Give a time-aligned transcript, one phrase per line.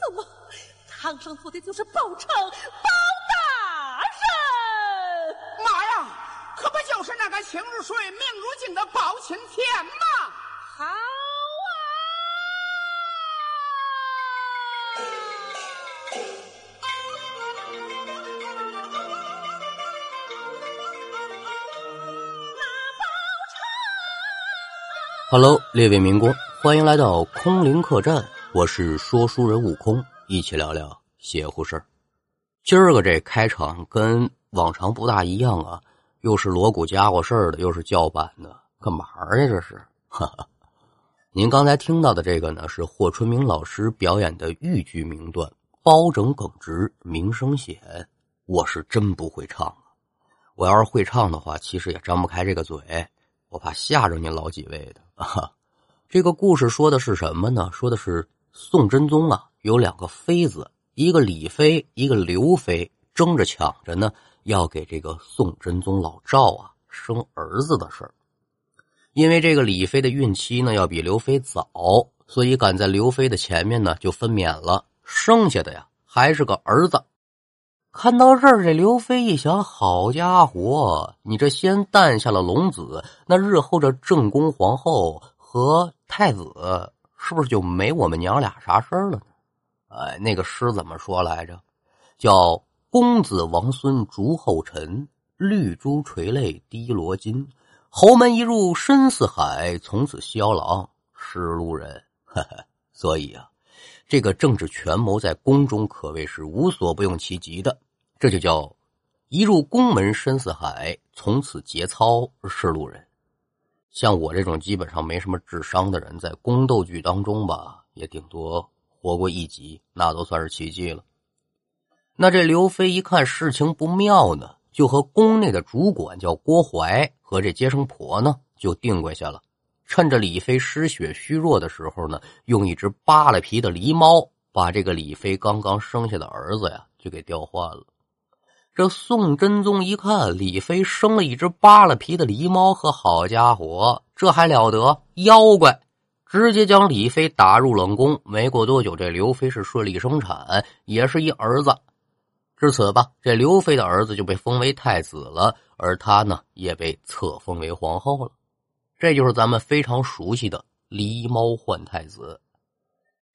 [0.00, 0.26] 怎么
[0.88, 2.90] 堂上坐的就是包拯包
[3.28, 5.36] 大人？
[5.64, 6.08] 妈呀，
[6.56, 9.90] 可不就是那个清如水、命如镜的包青天吗？
[10.76, 10.96] 好啊
[25.30, 31.86] ！Hello，列位民工，欢迎来到空灵客栈，我是说书人悟空，一起聊聊邪乎事儿。
[32.64, 35.80] 今儿个这开场跟往常不大一样啊，
[36.22, 39.04] 又是锣鼓家伙事儿的，又是叫板的，干嘛
[39.38, 39.46] 呀？
[39.46, 40.44] 这是，哈哈。
[41.30, 45.48] 您刚才听到的这个呢，是霍春明老师表演的豫剧名段
[45.80, 47.76] 《包拯耿直名声显》。
[48.46, 49.94] 我是真不会唱啊，
[50.56, 52.76] 我要是会唱的话，其实也张不开这个嘴。
[53.48, 55.48] 我怕吓着您老几位的啊！
[56.10, 57.70] 这个故事说的是什么呢？
[57.72, 68.12] 说的是宋真宗啊，有两个妃子，一个李妃，一个刘妃，争着抢着呢，要给这个宋真宗老赵啊生儿子的事儿。
[69.12, 71.68] 因为这个李妃的孕期呢要比刘妃早，
[72.26, 77.04] 所以赶在刘妃的前面呢就分娩了，生下的呀还是个儿子。
[77.92, 86.92] 看到这儿，这刘妃一想：好家伙，你这先诞下了龙子，那日后这正宫皇后和太子
[87.22, 89.22] 是不是就没我们娘俩啥事儿了呢？
[89.88, 91.60] 哎，那个诗怎么说来着？
[92.16, 97.46] 叫“公子王孙逐后尘，绿珠垂泪滴罗巾。
[97.90, 103.46] 侯门一入深似海，从此萧郎是路人。”呵呵，所以啊。
[104.08, 107.78] 这个政治权谋在宫中可谓是无所不用其极的，
[108.18, 108.74] 这就叫
[109.28, 113.06] 一入宫门深似海，从此节操是路人。
[113.90, 121.04] 像我这种基本上没什么智商的人，在宫斗剧当中吧，也顶多活过一集，那都算是奇迹了。
[122.14, 129.42] 那这刘飞一看事情不妙呢，就和宫内的主管叫郭怀和这接生婆呢就定过下了。
[129.86, 137.84] 趁着李妃失血虚弱的时候呢，用一只扒了皮的狸猫把这个李妃刚刚生下的儿子呀就给调换了。
[138.80, 145.02] 这宋真宗一看李妃生了一只扒了皮的狸猫，和好家伙，这还了得！
[145.16, 145.78] 妖怪，
[146.24, 148.18] 直接将李妃打入冷宫。
[148.24, 151.76] 没过多久，这刘妃是顺利生产，也是一儿子。
[152.56, 158.30] 至此吧，这刘妃的儿子就被封为太子了，而他呢也被册封为皇后了。
[158.98, 162.40] 这就是咱们非常熟悉的狸猫换太子。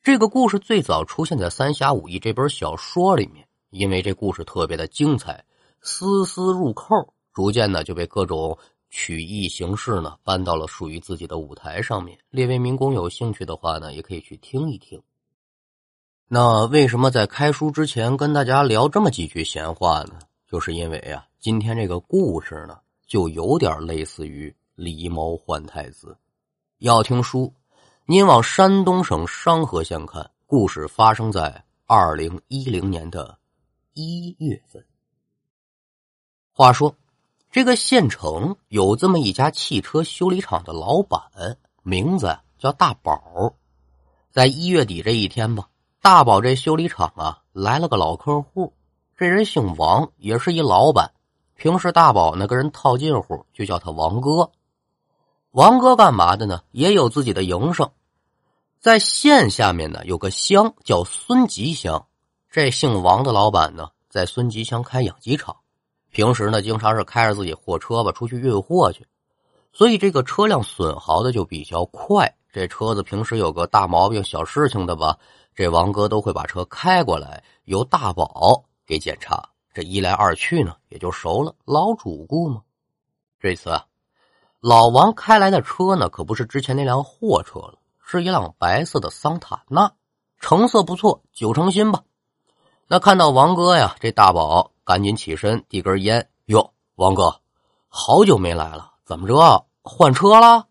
[0.02, 5.44] 这个故事最早出现在《三侠五义》这本小说里面，因为这故事特别的精彩，
[5.82, 8.58] 丝丝入扣，逐渐呢就被各种
[8.90, 12.18] 曲艺形式呢搬到了属于自己的舞台上面。
[12.30, 15.02] 列位民工有兴趣的话呢，也可以去听一听。
[16.28, 20.20] 那为什么在开书之前跟大家聊这么几句闲话呢？
[20.48, 22.78] 就是因为啊，今天这个故事呢，
[23.08, 24.56] 就有点类似于。
[24.78, 26.18] 狸猫换太子，
[26.80, 27.54] 要听书，
[28.06, 30.30] 您往山东省商河县看。
[30.46, 33.38] 故事发生在二零一零年的
[33.96, 34.86] 一月份。
[36.52, 36.98] 话说，
[37.50, 41.22] 这个县城有这么一家汽车修理厂的老板，
[41.82, 43.56] 名字叫大宝。
[44.32, 45.70] 在一月底这一天吧，
[46.02, 48.74] 大宝这修理厂啊来了个老客户，
[49.18, 51.14] 这人姓王，也是一老板。
[51.56, 54.52] 平时大宝呢跟人套近乎，就叫他王哥。
[55.52, 56.64] 王哥干嘛的呢？
[56.72, 57.90] 也有自己的营生，
[58.82, 62.08] 在县下面呢有个乡叫孙集乡。
[62.56, 65.58] 这姓王的老板呢，在孙集乡开养鸡场，
[66.10, 69.06] 平时呢经常是开着自己货车吧出去运货去，
[69.74, 72.34] 所以这个车辆损耗的就比较快。
[72.54, 75.18] 这车子平时有个大毛病、小事情的吧，
[75.54, 79.50] 这王哥都会把车开过来，由大宝给检查。
[79.74, 82.62] 这一来二去呢，也就熟了，老主顾嘛。
[83.38, 83.86] 这次啊。
[84.62, 89.92] 老王开来的车呢，可不是之前那辆货车了，是一辆白色的桑塔纳，
[90.40, 92.02] 成色不错，九成新吧。
[92.88, 96.30] 那看到王哥呀，这大宝赶紧起身递根烟。
[96.46, 97.42] 哟，王哥，
[97.88, 100.68] 好久没来了，怎么着换车了？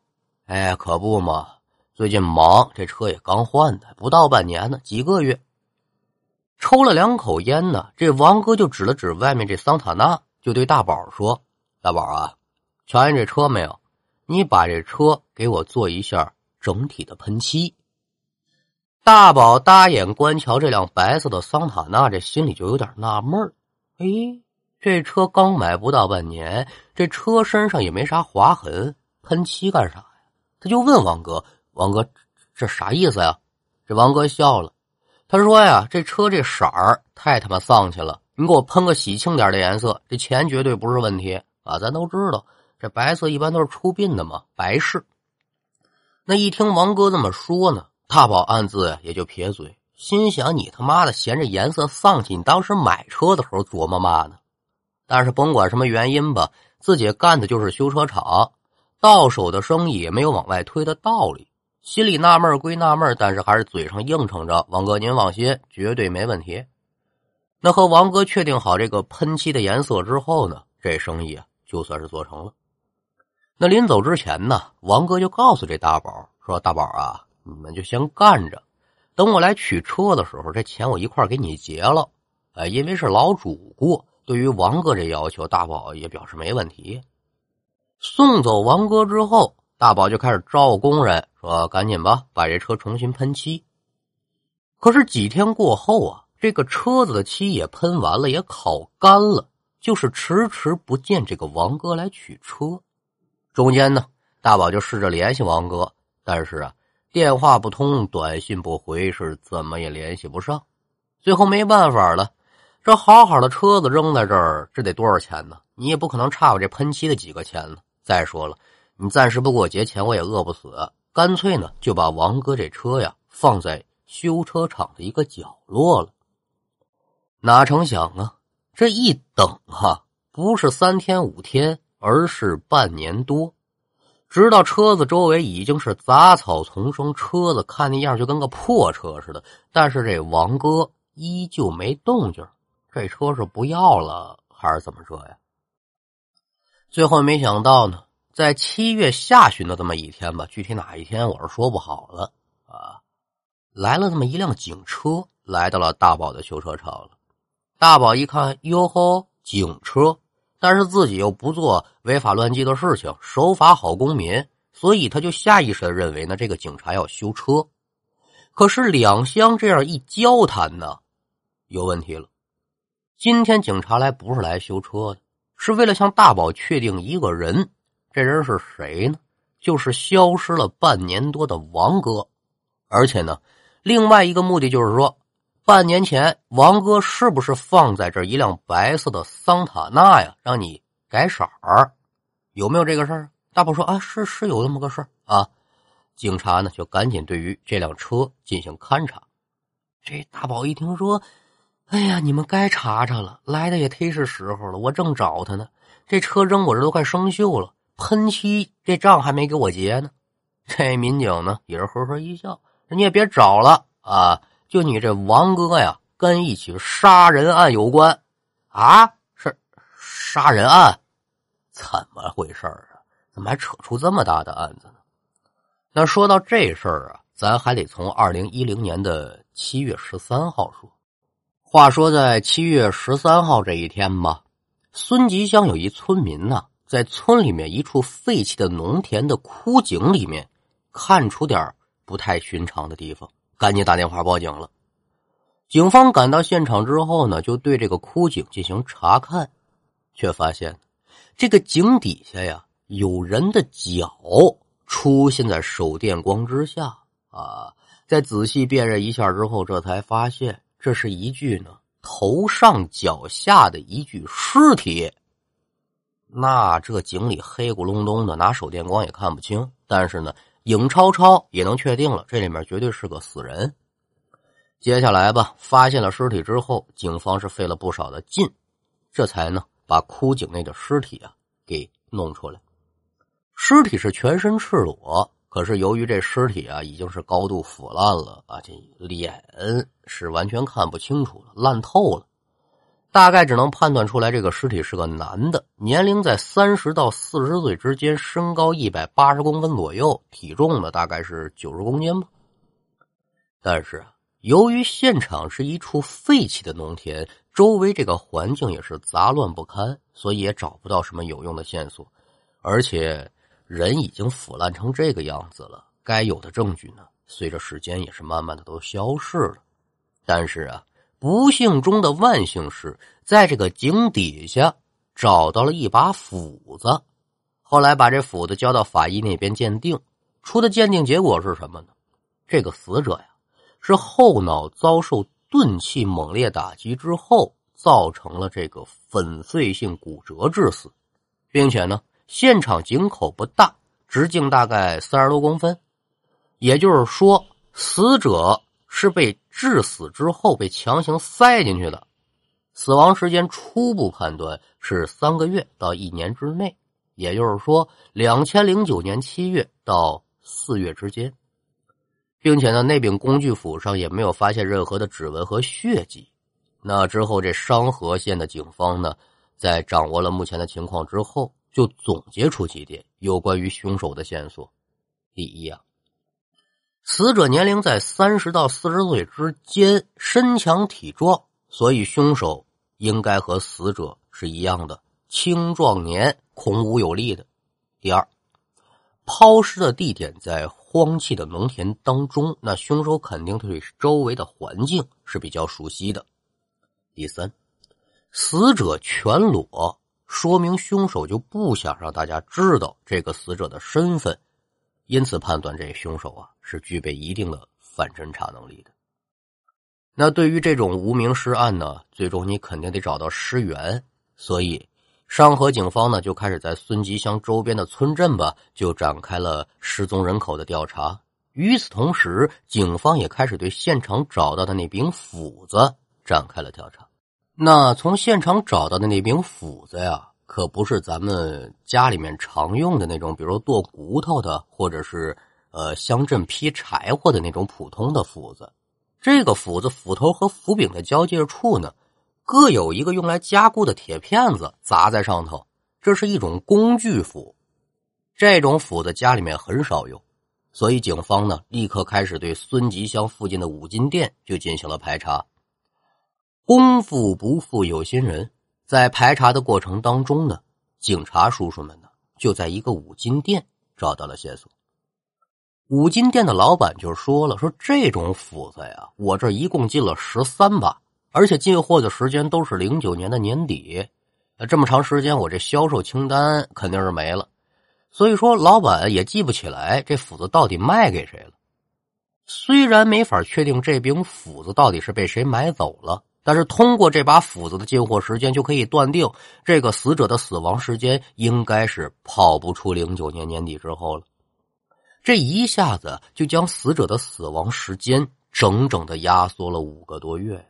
[0.46, 1.48] 哎，可不嘛，
[1.92, 5.42] 最近忙，这车也刚换的，不到半年呢，几个月。
[6.56, 11.42] 抽了两口烟呢，这王哥就指了指外面这桑塔纳，就对大宝说
[11.82, 12.34] ：“大宝啊，
[12.86, 13.80] 瞧见这车没有？”
[14.26, 17.74] 你把这车给我做一下整体的喷漆。
[19.04, 23.52] 大宝搭眼观瞧这辆白色的桑塔纳，这心里就有点纳闷儿。
[23.98, 24.06] 哎，
[24.80, 30.06] 这车刚买不到半年，这车身上也没啥划痕，喷漆干啥呀？
[30.58, 32.08] 他就问王哥：“王哥，
[32.54, 33.36] 这啥意思呀？”
[33.86, 34.72] 这王哥笑了
[35.28, 41.78] ：“他说呀，这车这色儿太他妈丧气了，你给我喷个喜庆点的颜色，这钱绝对不是问题啊！
[41.78, 42.46] 咱都知道，
[42.78, 45.04] 这白色一般都是出殡的嘛，白事。
[46.24, 54.38] 那一听王哥这么说呢，大宝暗自也就撇嘴，心想：你他妈的嫌这颜色丧气，你当时买车的时候琢磨嘛呢？
[55.06, 58.52] 但是甭管什么原因吧，自己干的就是修车厂，
[59.00, 61.48] 到手的生意也没有往外推的道理。
[61.82, 66.64] 心里纳闷归纳闷，但是还是嘴上应承着：“王哥，您放心，绝对没问题。”
[67.60, 72.52] 那和王哥确定好这个喷漆的颜色之后呢，这生意啊就算是做成了。
[73.56, 78.62] 那临走之前呢，王哥就告诉这大宝说：“大宝啊，你们就先干着，
[79.14, 82.10] 等我来取车的时候，这钱我一块给你结了。”
[82.54, 87.00] 哎，因为是老主顾，对于王哥这要求，大宝也表示没问题。
[88.00, 89.54] 送走王哥之后。
[89.76, 93.64] 大宝就开始招呼工人说：“赶紧吧，把这车重新喷漆。”
[94.78, 99.48] 可是几天过后啊，这个车子的漆也喷完了，也烤干了，
[99.80, 102.80] 就是迟迟不见这个王哥来取车。
[103.52, 104.06] 中间呢，
[104.40, 105.92] 大宝就试着联系王哥，
[106.22, 106.72] 但是啊，
[107.14, 110.60] 电话不通，短信不回，是怎么也联系不上。
[111.20, 112.32] 最后没办法了，
[112.82, 115.56] 这好好的车子扔在这儿，这得多少钱呢？
[115.76, 117.76] 你也不可能差我这喷漆的几个钱呢。
[118.02, 118.58] 再说了。
[118.96, 120.90] 你暂时不给我结钱，我也饿不死。
[121.12, 126.08] 干脆呢，就把王哥这车呀放在修车厂的一个角落了。
[127.38, 128.34] 哪成想啊，
[128.74, 130.02] 这一等哈，
[130.32, 133.54] 不是三天五天，而是半年多。
[134.34, 139.44] 直到车子周围已经是杂草丛生，车子看那样就跟个破车似的。
[139.70, 142.44] 但是这王哥依旧没动静，
[142.92, 145.36] 这车是不要了还是怎么着呀？
[146.90, 148.02] 最后没想到呢。
[148.32, 152.32] 在七月下旬的这么一天吧，具体哪一天我是说不好了
[152.66, 152.98] 啊。
[153.72, 157.10] 来了这么一辆警车，来到了大宝的修车厂了。
[157.78, 160.18] 大宝一看，哟吼，警车！
[160.64, 167.68] 但是自己又不做违法乱纪的事情，守法好公民，所以他就下意识的认为呢，这个警察要修车。
[168.54, 170.96] 可是两厢这样一交谈呢，
[171.66, 172.30] 有问题了。
[173.18, 175.20] 今天警察来不是来修车的，
[175.58, 177.68] 是为了向大宝确定一个人。
[178.10, 179.18] 这人是谁呢？
[179.60, 182.26] 就是消失了半年多的王哥，
[182.88, 183.38] 而且呢，
[183.82, 185.18] 另外一个目的就是说，
[185.66, 190.34] 半年前王哥是不是放在这一辆白色的桑塔纳呀？
[190.42, 191.90] 让你改色儿，
[192.52, 193.30] 有没有这个事儿？
[193.54, 195.48] 大宝说啊，是是有那么个事儿啊。
[196.16, 199.22] 警察呢就赶紧对于这辆车进行勘查。
[200.02, 201.22] 这大宝一听说，
[201.86, 205.66] 哎呀，你们该查查了，来的也忒是时候了，我正找他呢。
[206.06, 207.72] 这车扔我这都快生锈了。
[207.96, 210.10] 喷漆这账还没给我结呢，
[210.66, 214.42] 这民警呢也是呵呵一笑，你也别找了啊，
[214.74, 218.20] 就你这王哥呀，跟一起杀人案有关
[218.66, 219.08] 啊？
[219.36, 219.56] 是
[219.96, 220.98] 杀人案？
[221.70, 222.98] 怎么回事啊？
[223.32, 224.94] 怎么还扯出这么大的案子呢？
[225.92, 230.90] 那说到这事儿啊，咱还得从二零一零年的七月十三号说。
[231.62, 234.42] 话说在七月十三号这一天吧，
[234.92, 236.64] 孙集乡有一村民呢。
[236.84, 240.48] 在村里面一处废弃的农田的枯井里面，
[240.92, 241.72] 看出点
[242.04, 243.30] 不太寻常的地方，
[243.64, 244.68] 赶紧打电话报警了。
[245.70, 249.48] 警方赶到现场之后呢，就对这个枯井进行查看，
[250.12, 250.78] 却发现
[251.34, 254.18] 这个井底下呀有人的脚
[254.84, 256.94] 出现在手电光之下
[257.30, 257.72] 啊！
[258.06, 261.70] 再仔细辨认一下之后，这才发现这是一具呢
[262.02, 265.10] 头上脚下的一具尸体。
[266.26, 269.66] 那这井里黑咕隆咚的，拿手电光也看不清。
[269.86, 273.74] 但是呢，影超超也能确定了，这里面绝对是个死人。
[274.80, 278.50] 接下来吧，发现了尸体之后，警方是费了不少的劲，
[279.12, 281.34] 这才呢把枯井内的尸体啊
[281.66, 282.58] 给弄出来。
[283.54, 289.42] 尸体是全身赤裸，可是由于这尸体啊已经是高度腐烂了啊，这脸
[290.06, 292.26] 是完全看不清楚了，烂透了。
[293.14, 302.26] 大概只能判断出来，这个尸体是个男的，年龄在三十到四十岁之间，身高一百八十公分左右，体重呢大概是九十公斤吧。
[303.62, 304.04] 但是，
[304.40, 312.04] 由于现场是一处废弃的农田，周围这个环境也是杂乱不堪，所以也找不到什么有用的线索。
[312.62, 313.30] 而且
[313.68, 319.58] 人已经腐烂成这个样子了，该有的证据呢，随着时间也是慢慢的都消失了。
[320.26, 320.82] 但是啊。
[321.24, 324.74] 不幸中的万幸是，在这个井底下
[325.14, 327.00] 找到了一把斧子。
[327.62, 329.98] 后来把这斧子交到法医那边鉴定，
[330.42, 331.86] 出的鉴定结果是什么呢？
[332.46, 333.24] 这个死者呀，
[333.80, 340.92] 是后脑遭受钝器猛烈打击之后，造成了这个粉碎性骨折致死，
[341.50, 343.74] 并且呢，现场井口不大，
[344.08, 345.80] 直径大概三十多公分，
[346.58, 352.08] 也就是说，死者是被致死之后被强行塞进去的，
[352.72, 356.76] 死亡时间初步判断是三个月到一年之内，
[357.14, 361.32] 也就是说，两千零九年七月到四月之间。
[362.40, 366.28] 并且呢，那柄工具斧上也没有发现任何的指纹和血迹。
[366.82, 369.14] 那之后，这商河县的警方呢，
[369.56, 374.68] 在掌握了目前的情况之后，就总结出几点有关于凶手的线索。
[375.32, 375.80] 第一啊，
[377.06, 382.64] 死者年龄在三十到四十岁之间，身强体壮，所以凶手
[382.96, 387.46] 应该和死者是一样的青壮年、孔武有力的。
[388.00, 388.26] 第二。
[389.26, 396.24] 抛尸的地点在荒弃的农田当中，那凶手肯定对周围的环境是比较熟悉的。
[397.14, 397.50] 第三，
[398.32, 404.38] 死者全裸，说明凶手就不想让大家知道这个死者的身份，
[405.06, 408.90] 因此判断这凶手啊是具备一定的反侦查能力的。
[410.14, 414.04] 那对于这种无名尸案呢，最终你肯定得找到尸源，
[414.36, 414.88] 所以。
[415.26, 421.18] 商河警方呢，就开始在孙集乡周边的村镇吧，就展开了失踪人口的调查。
[421.52, 425.94] 与此同时，警方也开始对现场找到的那柄斧子
[426.24, 427.08] 展开了调查。
[427.54, 435.36] 那从现场找到的那柄斧子呀，可不是咱们家里面常用的那种，比如剁骨头的，或者是
[435.70, 438.72] 呃乡镇劈柴火的那种普通的斧子。
[439.20, 441.94] 这个斧子斧头和斧柄的交界处呢。
[442.46, 445.66] 各有一个用来加固的铁片子砸在上头，
[446.02, 447.56] 这是一种工具斧。
[448.36, 450.20] 这种斧子家里面很少有，
[450.70, 455.46] 所以警方呢立刻开始对孙集乡附近的五金店就进行了排查。
[456.66, 458.50] 功夫不负有心人，
[458.84, 460.60] 在排查的过程当中呢，
[460.98, 464.70] 警察叔叔们呢就在一个五金店找到了线索。
[465.88, 470.98] 五金店的老板就说了：“说这种斧子呀，我这一共进了十三把。”
[471.30, 474.06] 而且进货的时间都是零九年的年底，
[474.56, 477.48] 那这么长时间，我这销售清单肯定是没了。
[478.12, 481.50] 所以说，老板也记不起来这斧子到底卖给谁了。
[482.46, 489.28] 虽然没法确定这柄斧子到底是被谁买走了，但是通过这把斧子的进货时间，就可以断定
[489.64, 494.22] 这个死者的死亡时间应该是跑不出零九年年底之后了。
[495.22, 500.64] 这一下子就将死者的死亡时间整整的压缩了五个多月呀。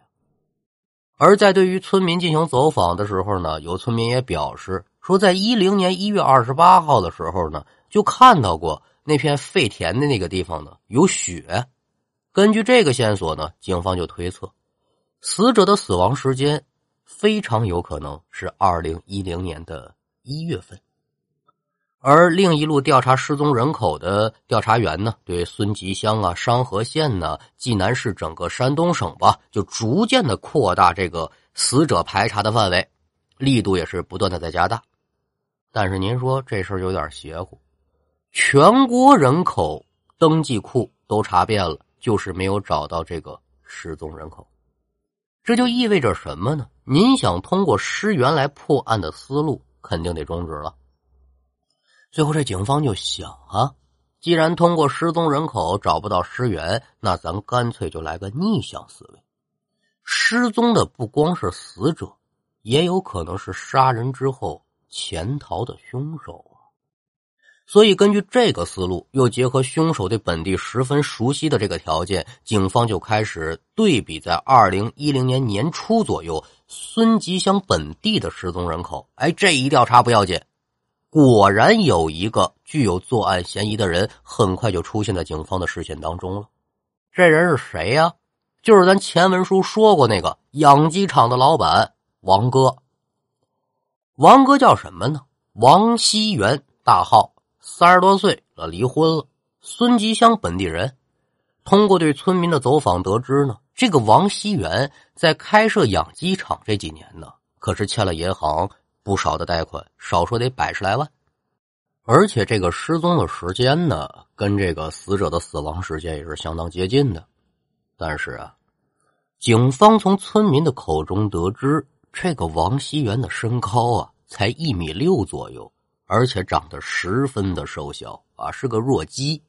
[1.17, 11.67] 而在对于村民进行走访的时候呢，有村民也表示说，在一零年一月二十八号的时候呢，就看到过那片废田的那个地方呢有血。
[12.33, 14.53] 根据这个线索呢，警方就推测，
[15.27, 16.63] 死者的死亡时间
[17.03, 20.79] 非常有可能是二零一零年的一月份。
[21.99, 32.87] 而另一路调查失踪人口的调查员呢，对孙集乡啊、商河县呢、济南市整个山东省吧，就逐渐的扩大这个死者排查的范围，
[33.39, 34.83] 力度也是不断的在加大。
[35.73, 37.59] 但是您说这事儿有点邪乎，
[38.31, 39.87] 全国人口
[40.19, 44.47] 登记库都查遍了，就是没有找到这个失踪人口，
[45.45, 46.67] 这就意味着什么呢？
[46.85, 50.75] 您想通过尸源来破案的思路肯定得终止了。
[52.11, 53.75] 最后，这警方就想啊，
[54.23, 59.23] 既然通过失踪人口找不到尸源，那咱干脆就来个逆向思维。
[60.03, 62.11] 失踪的不光是死者，
[62.63, 66.43] 也有可能是杀人之后潜逃的凶手。
[67.67, 79.09] 所以，根据这个思路，又结合凶手对本地十分熟悉的这个条件，警方就开始对比在二零一零年年初左右孙集乡本地的失踪人口。
[79.15, 80.41] 哎，这一调查不要紧。
[81.09, 86.49] 果然有一个具有作案嫌疑的人，很快就出现在警方的视线当中了。
[87.13, 88.13] 这人是谁呀？
[88.63, 92.77] 就是咱前文书说过那个养鸡场的老板王哥。
[94.17, 95.21] 王哥叫什么呢？
[95.53, 97.34] 王熙元，大号，
[97.67, 99.27] 三十多岁了，离婚了，
[99.63, 100.99] 孙集乡本地人。
[101.65, 108.71] 通过对村民的走访得知呢，这个王熙元在开设养鸡场这几年呢，可是欠了银行。
[109.03, 111.09] 不少的贷款，少说得百十来万，
[112.05, 117.27] 而且这个失踪的时间呢，跟这个死者的死亡时间也是相当接近的。
[117.97, 118.55] 但是啊，
[119.39, 125.71] 警方从村民的口中得知，这个王熙元的身高啊才一米六左右，
[126.15, 129.43] 而且长得十分的瘦小啊，是个弱鸡。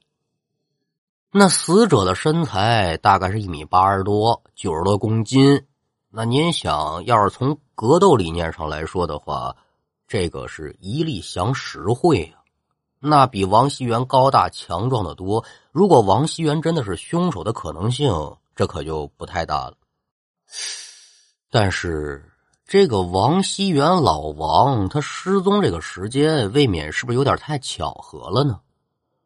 [1.29, 5.67] 那死者的身材大概是一米八十多，九十多公斤。
[6.10, 9.55] 那您想要是从格斗理念上来说的话，
[10.07, 12.41] 这个是一力降十会啊，
[13.00, 15.45] 那比王熙元高大强壮的多。
[15.72, 18.10] 如果王熙元真的是凶手的可能性，
[18.55, 19.75] 这可就不太大了。
[21.51, 22.24] 但是
[22.67, 28.60] 这个王熙元老王他失踪这个时间，未免是不是有点太巧合了呢？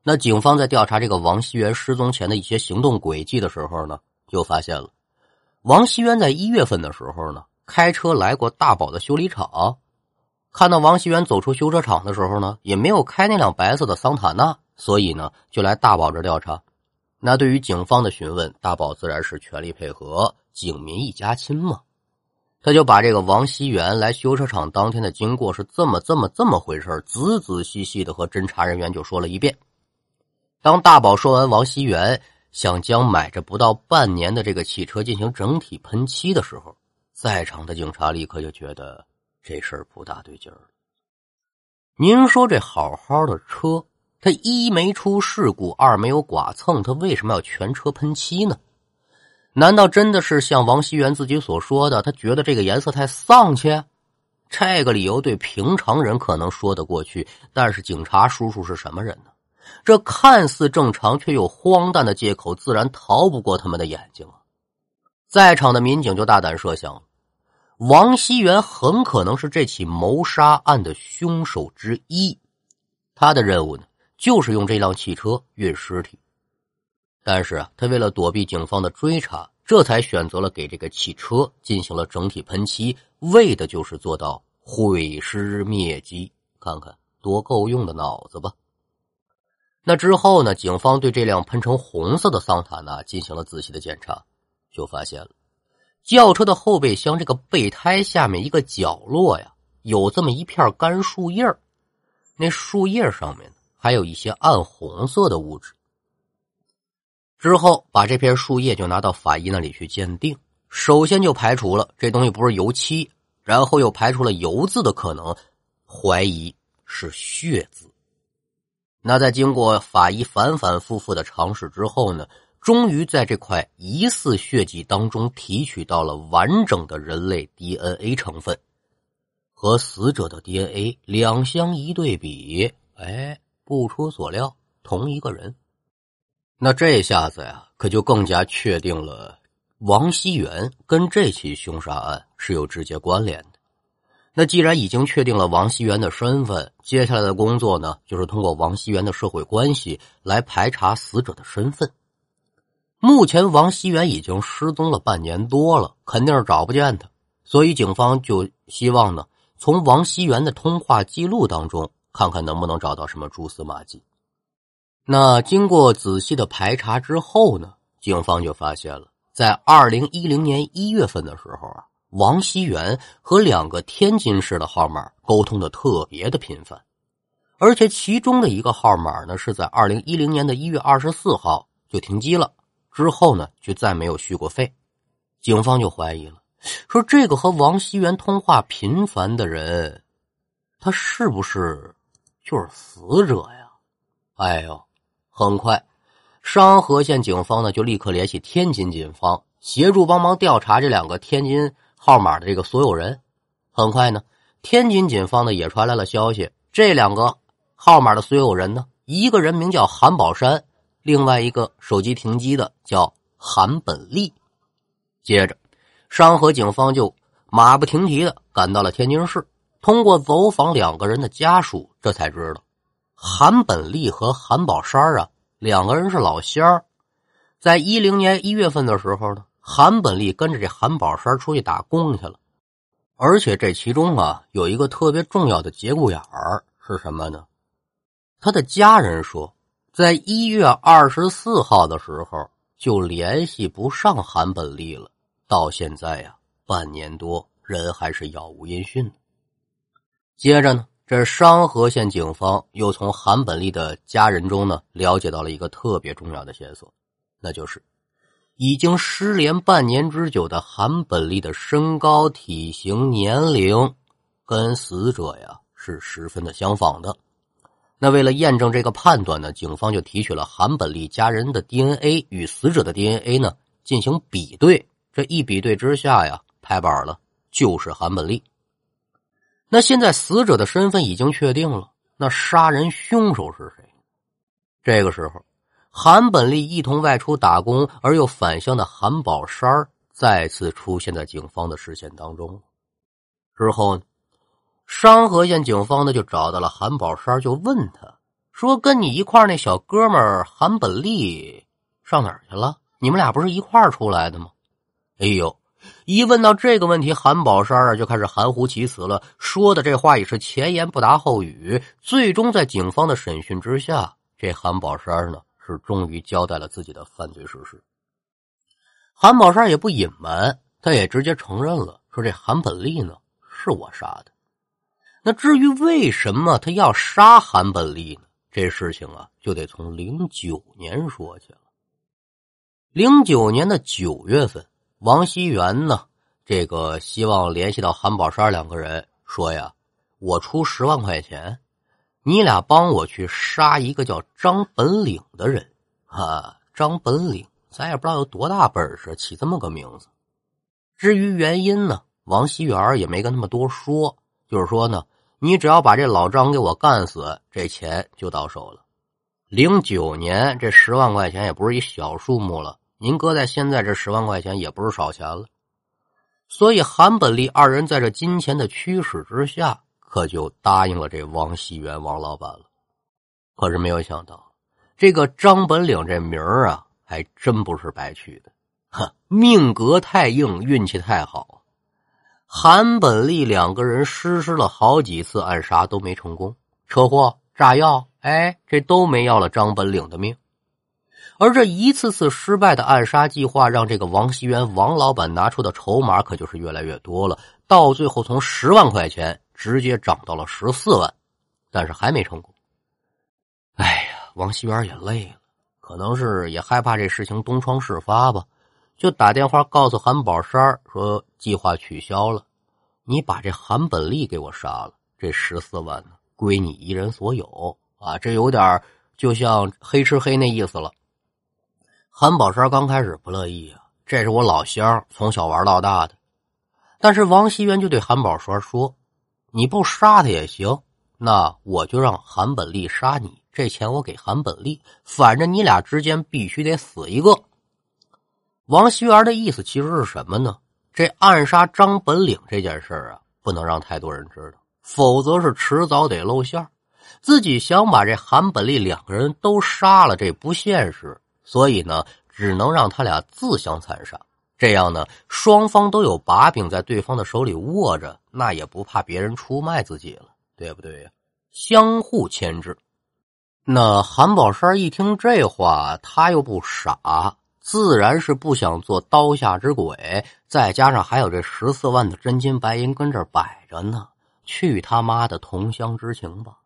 [0.03, 4.89] 那警方在调查这个王熙元失踪前的一些行动轨迹的时候呢，就发现了。
[5.61, 9.77] 王熙元在一月份的时候呢，开车来过大宝的修理厂，
[10.51, 16.61] 看到王熙元走出修车厂的时候呢，也没有开那辆白色的桑塔纳，所以呢，就来大宝这调查。
[17.21, 21.79] 那对于警方的询问，大宝自然是全力配合，警民一家亲嘛。
[22.69, 29.57] 他就把这个王熙元来修车厂当天的经过是这么这么这么回事仔仔细细的和侦查人员就说了一遍。
[30.61, 32.21] 当大宝说完王熙元。
[32.51, 36.75] 想将买着不到半年的这个汽车进行整体喷漆的时候，
[37.13, 39.05] 在场的警察立刻就觉得
[39.43, 40.59] 这事儿不大对劲儿。
[41.95, 43.85] 您说这好好的车，
[44.19, 48.57] 它一没出事故，二没有剐蹭，它为什么要全车喷漆呢？
[49.59, 53.83] 难道真的是像王熙元自己所说的，他觉得这个颜色太丧气？
[54.49, 59.31] 这个理由对平常人可能说得过去，但是警察叔叔是什么人呢？
[59.83, 64.39] 这看似正常却又荒诞的借口，自然逃不过他们的眼睛啊！
[65.27, 67.03] 在场的民警就大胆设想，
[67.79, 72.39] 王熙元很可能是这起谋杀案的凶手之一。
[73.13, 73.83] 他的任务呢，
[74.17, 76.17] 就是用这辆汽车运尸体。
[77.23, 86.31] 但是啊，他为了躲避警方的追查，这才选择了给这个汽车进行了整体喷漆，为的就是做到毁尸灭迹。
[86.59, 88.53] 看看多够用的脑子吧！
[89.81, 90.53] 那之后呢？
[90.53, 94.23] 警方对这辆喷成红色的桑塔纳进行了仔细的检查，
[94.71, 95.29] 就发现了
[96.03, 101.45] 轿车的后备箱这个备胎下面一个角落呀，有这么一片干树叶
[102.35, 105.73] 那树叶上面还有一些暗红色的物质。
[107.39, 113.09] 之后把这片树叶就拿到法医那里去鉴定，首先就排除了这东西不是油漆，
[113.43, 115.33] 然后又排除了油渍的可能，
[115.87, 116.53] 怀疑
[116.85, 117.89] 是血渍。
[119.01, 122.27] 那在经过法医反反复复的尝试之后呢，
[122.59, 128.59] 终于在这块疑似血迹当中提取到了完整的人类 DNA 成分，
[129.53, 135.55] 和死者的 DNA 两相一对比，哎，不出所料，同一个人。
[136.61, 139.39] 那这下子呀，可就更加确定了
[139.77, 143.59] 王熙元跟这起凶杀案是有直接关联的。
[144.33, 151.89] 那既然已经确定了王熙元的身份，接下来的工作呢，就是通过王熙元的社会关系来排查死者的身份。
[152.99, 157.09] 目前王熙元已经失踪了半年多了，肯定是找不见他，
[157.45, 159.25] 所以警方就希望呢，
[159.57, 164.03] 从王熙元的通话记录当中看看能不能找到什么蛛丝马迹。
[165.05, 171.85] 那经过仔细的排查之后呢，警方就发现了，在二零一零年一月份的时候啊。
[172.13, 176.83] 王熙元和两个天津市的号码沟通的特别的频繁，
[177.59, 182.51] 而且其中的一个号码呢是在二零一零年的一月二十四号就停机了，
[182.91, 184.73] 之后呢就再没有续过费。
[185.39, 186.41] 警方就怀疑了，
[186.87, 190.01] 说这个和王熙元通话频繁的人，
[190.79, 191.93] 他是不是
[192.43, 193.69] 就是死者呀？
[194.33, 194.81] 哎呦，
[195.39, 195.85] 很快，
[196.43, 201.71] 商河县警方呢就立刻联系天津警方，协助帮忙调查这两个天津。
[201.95, 203.21] 号码的这个所有人，
[203.71, 204.21] 很快呢，
[204.61, 207.37] 天津警方呢也传来了消息，这两个
[207.73, 210.61] 号码的所有人呢，一个人名叫韩宝山，
[211.03, 214.33] 另外一个手机停机的叫韩本利。
[215.23, 215.55] 接着，
[216.09, 217.15] 商河警方就
[217.49, 219.47] 马不停蹄的赶到了天津市，
[219.79, 222.61] 通过走访两个人的家属，这才知道，
[223.21, 226.85] 韩本利和韩宝山啊，两个人是老乡儿，
[227.59, 229.43] 在一零年一月份的时候呢。
[229.61, 232.39] 韩本利跟着这韩宝山出去打工去了，
[233.17, 237.45] 而且这其中啊有一个特别重要的节骨眼儿是什么呢？
[238.39, 239.53] 他的家人说，
[239.91, 245.11] 在一月二十四号的时候就联系不上韩本利了，
[245.45, 249.11] 到现在呀半年多，人还是杳无音讯。
[250.35, 256.93] 接着呢，这商河县警方又从韩本利的家人中呢了解到了一个特别重要的线索，
[257.39, 257.81] 那就是。
[258.57, 263.95] 已经失联半年之久的韩本利的身高、体型、年龄，
[264.45, 267.17] 跟死者呀是十分的相仿的。
[267.97, 274.87] 那为了验证这个判断呢，警方就提取了韩本利家人的 DNA 与死者的 DNA 呢进行比对。
[275.11, 277.17] 这一比对之下呀，拍板了，
[277.49, 278.43] 就是韩本利。
[279.69, 283.83] 那现在死者的身份已经确定了，那杀人凶手是谁？
[284.81, 285.45] 这个时候，
[285.91, 292.61] 韩本利一同外出打工而又返乡的韩宝山再次出现在警方的视线当中。
[293.55, 294.01] 之后呢？
[294.87, 298.17] 商河县警方呢，就找到了韩宝山，就问他
[298.51, 301.63] 说：“跟你一块那小哥们韩本利
[302.03, 302.77] 上哪儿去了？
[302.97, 304.49] 你们俩不是一块出来的吗？”
[305.19, 305.58] 哎呦，
[306.09, 311.79] 一问到这个问题，韩宝山啊就开始含糊其辞了，说的这话也是前言不搭后语。
[312.01, 317.79] 最终在警方的审讯之下，这韩宝山呢是终于交代了自己的犯罪事实。
[319.13, 323.13] 韩宝山也不隐瞒，他也直接承认了，说这韩本利呢
[323.47, 324.31] 是我杀的。
[325.21, 328.25] 那至于为什么他要杀韩本利呢？
[328.51, 331.59] 这事情啊，就得从零九年说起了。
[332.93, 334.65] 零九年的九月份，
[334.99, 336.01] 王熙元呢，
[336.45, 339.73] 这个希望联系到韩宝山两个人，说呀，
[340.19, 341.57] 我出十万块钱，
[342.21, 345.71] 你俩帮我去杀一个叫张本领的人
[346.05, 346.57] 啊。
[346.73, 350.07] 张本领，咱也不知道有多大本事，起这么个名字。
[350.97, 354.17] 至于原因呢，王熙元也没跟他们多说。
[354.49, 355.05] 就是说呢，
[355.39, 358.81] 你只要把这老张给我干死，这钱就到手了。
[359.47, 365.45] 零九年这十万块钱也不是一小数目了，您搁在现在这十万块钱也不是少钱了。
[366.49, 372.65] 所以韩本利二人在这金钱的驱使之下，可就答应了这王熙元王老板了。
[373.55, 374.51] 可是没有想到，
[374.97, 378.51] 这个张本领这名儿啊，还真不是白取的，
[378.89, 381.61] 哈，命格太硬，运气太好。
[382.45, 386.55] 韩本利两个人实施了好几次暗杀都没成功，
[386.87, 390.35] 车祸、炸药，哎，这都没要了张本领的命。
[391.39, 397.39] 而这一次次失败的暗杀计划，让这个王熙元王老板拿出的筹码可就是越来越多了。
[397.65, 401.13] 到最后，从十万块钱直接涨到了十四万，
[401.71, 402.53] 但是还没成功。
[403.75, 405.35] 哎呀，王熙元也累了，
[405.79, 408.43] 可能是也害怕这事情东窗事发吧。
[408.97, 412.43] 就打电话告诉韩宝山说计划取消了，
[413.05, 418.17] 你把这韩本利给我杀了，这十四万呢归你一人所有啊！
[418.17, 418.83] 这有点
[419.15, 420.91] 就像黑吃黑那意思了。
[422.21, 426.15] 韩宝山刚开始不乐意啊，这是我老乡，从小玩到大的。
[426.99, 428.93] 但是王熙元就对韩宝山说
[429.53, 430.77] ：“你不杀他也行，
[431.17, 437.33] 那我就让韩本利杀你，这钱我给韩本利，反正你俩之间必须得死一个。”
[438.67, 440.57] 王熙元的意思其实是什么呢？
[440.93, 446.67] 这暗杀张本领这件事啊，不能让太多人知道，否则是迟早得露馅
[447.21, 451.17] 自己想把这韩本利两个人都杀了，这不现实，
[451.49, 454.19] 所以呢，只能让他俩自相残杀。
[454.55, 461.09] 这样呢，双方都有把柄在对方的手里握着，那也不怕别人出卖自己了，对不对呀？
[461.49, 462.77] 相互牵制。
[463.65, 467.35] 那韩宝山一听这话，他又不傻。
[467.59, 474.07] 自然是不想做刀下之鬼，再加上还有这十四万的真金白银跟这摆着呢，
[474.45, 476.57] 去他妈的同乡之情吧，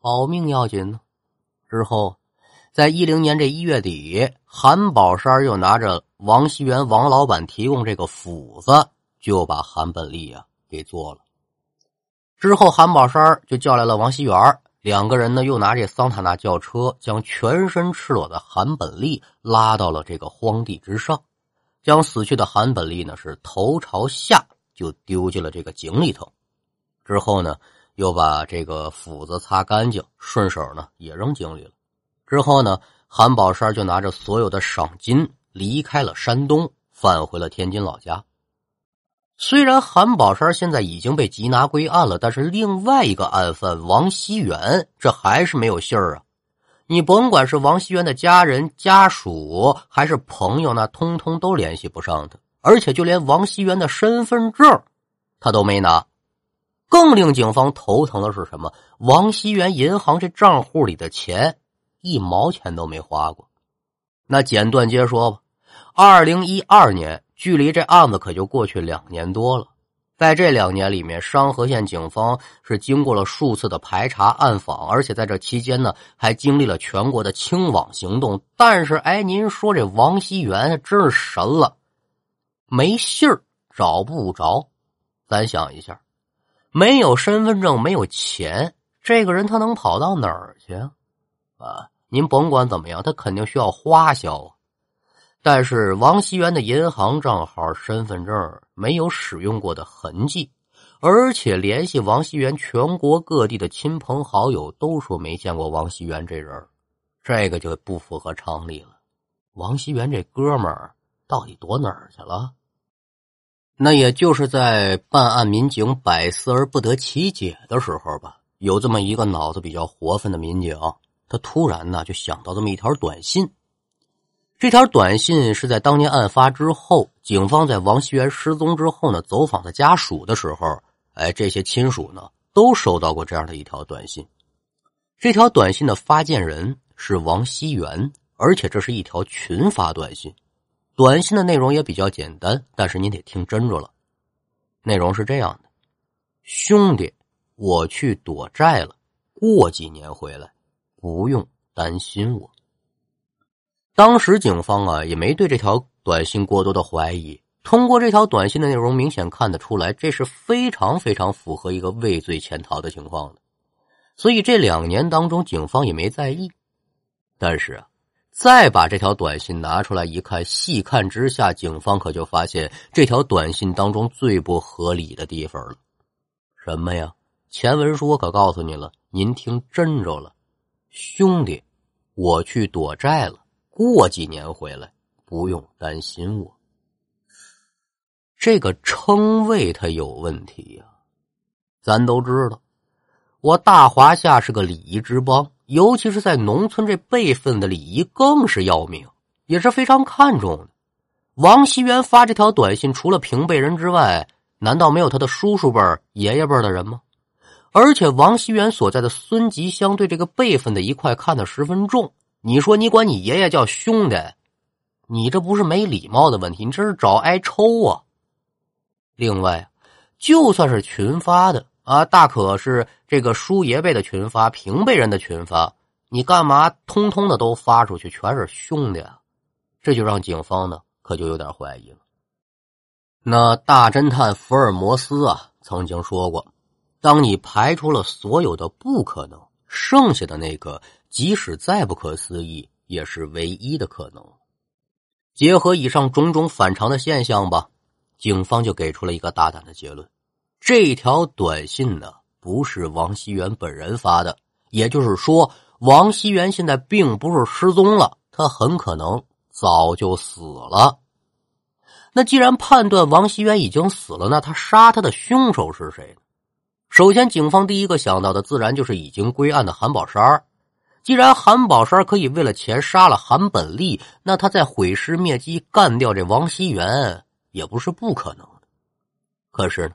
[0.00, 1.00] 保命要紧呢。
[1.70, 2.16] 之后，
[2.78, 8.86] 在一零年这一月底，韩宝山又拿着王熙元王老板提供这个斧子，
[9.18, 11.18] 就把韩本利啊给做了。
[12.38, 14.60] 之后，韩宝山就叫来了王熙元。
[14.80, 21.20] 两个人呢，又拿这桑塔纳轿车，将全身赤裸的韩本利拉到了这个荒地之上，
[21.82, 26.32] 将死去的韩本利呢是头朝下就丢进了这个井里头。
[27.04, 27.56] 之后呢，
[27.96, 31.72] 又把这个斧子擦干净，顺手呢也扔井里了。
[32.28, 38.22] 之后呢，韩宝山就拿着所有的赏金离开了山东，返回了天津老家。
[39.36, 46.22] 虽然韩宝山现在已经被缉拿归案了，但是另外一个案犯王熙元这还是没有信儿啊！
[46.86, 54.82] 你甭管是王熙元的家人、家属还是朋友，那通通都联系不上他，而且就连王熙元的身份证
[55.38, 56.04] 他都没拿。
[56.88, 58.72] 更令警方头疼的是什么？
[58.98, 61.58] 王熙元银行这账户里的钱
[62.00, 63.48] 一毛钱都没花过。
[64.26, 65.38] 那简短接说吧，
[65.94, 67.22] 二零一二年。
[67.36, 69.68] 距离这案子可就过去两年多了，
[70.16, 78.42] 在这两年里面，商河县警方是经过了数次的排查暗访，而且在这期间呢，还经历了全国的清网行动。
[78.56, 81.76] 但是，哎，您说这王熙元真是神了，
[82.66, 83.40] 没信儿，
[83.72, 84.68] 找不着。
[85.28, 86.00] 咱想一下，
[86.72, 90.90] 没有身份证，没有钱，这个人他能跑到哪儿去啊？
[91.58, 94.54] 啊，您甭管怎么样，他肯定需要花销。
[95.42, 100.50] 但是王熙元的银行账号、身份证没有使用过的痕迹，
[101.00, 106.66] 而且联系王熙元全国各地的亲朋好友都说没见过王熙元这人，
[107.22, 108.96] 这个就不符合常理了。
[109.52, 110.94] 王熙元这哥们儿
[111.26, 112.52] 到底躲哪儿去了？
[113.76, 120.76] 那也就是在办案民警百思而不得其解的时候吧，有这么一个脑子比较活泛的民警，
[121.28, 123.50] 他突然呢就想到这么一条短信。
[124.58, 130.82] 这条短信是在当年案发之后，警方在王熙元失踪之后呢，走访他家属的时候，
[131.14, 134.26] 哎，这些亲属呢都收到过这样的一条短信。
[135.16, 140.34] 这条短信的发件人是王熙元，而且这是一条群发短信。
[140.96, 143.90] 短信的内容也比较简单，但是您得听真着了。
[144.82, 145.68] 内容是这样的：
[146.42, 147.14] 兄弟，
[147.54, 148.96] 我去躲债了，
[149.34, 150.50] 过几年回来，
[151.08, 152.50] 不用担心我。
[153.94, 163.40] 当时警方啊也没对这条短信过多的怀疑，通过这条短信的内容，明显看得出来，这是非常非常符合一个畏罪潜逃的情况的。
[164.16, 166.50] 所以这两年当中，警方也没在意。
[167.38, 167.88] 但是啊。
[168.30, 175.74] 再把这条短信拿出来一看，细看之下，警方可就发现这条短信当中最不合理的地方了。
[176.64, 177.12] 什么呀？
[177.50, 180.34] 前文书我可告诉你了，您听真着了，
[180.90, 181.62] 兄弟，
[182.14, 183.34] 我去躲债了，
[183.70, 184.92] 过几年回来，
[185.24, 186.56] 不用担心我。
[188.36, 190.84] 这个称谓他有问题呀，
[191.82, 192.60] 咱都知道，
[193.40, 195.50] 我大华夏是个礼仪之邦。
[195.66, 199.06] 尤其是在农村，这辈分的礼仪更是要命，
[199.44, 200.68] 也是非常看重的。
[201.34, 204.26] 王熙元发这条短信，除了平辈人之外，
[204.58, 205.80] 难道没有他的叔叔辈、
[206.14, 207.02] 爷爷辈的人吗？
[207.80, 212.12] 而且王熙元所在的孙集乡对这个辈分的一块看得十分重。
[212.40, 214.16] 你说你管你爷爷叫兄弟，
[215.06, 218.02] 你这不是没礼貌的问题，你这是找挨抽啊！
[219.14, 219.70] 另外，
[220.18, 221.66] 就算是群发的。
[221.84, 225.72] 啊，大可是这个叔爷辈的群发，平辈人的群发，
[226.08, 229.20] 你干嘛通通的都发出去，全是兄弟啊？
[229.80, 231.98] 这就让警方呢，可就有点怀疑了。
[233.22, 236.44] 那大侦探福尔摩斯啊，曾经说过，
[237.00, 244.24] 当你排除了所有的不可能，剩下的那个，即使再不可思议，也是唯一的可能。
[245.34, 247.68] 结合以上种种反常的现象吧，
[248.18, 250.08] 警方就给出了一个大胆的结论。
[250.60, 254.36] 这条短信呢，不是王熙元本人发的，
[254.70, 260.98] 也就是说，王熙元现在并不是失踪了，他很可能早就死了。
[262.12, 266.20] 那既然判断王熙元已经死了，那他杀他的凶手是谁呢？
[266.98, 270.42] 首先，警方第一个想到的自然就是已经归案的韩宝山。
[271.04, 278.62] 既然韩宝山可以为了钱杀了韩本利，那他在毁尸灭迹干掉这王熙元也不是不可能的。
[279.52, 279.94] 可是呢？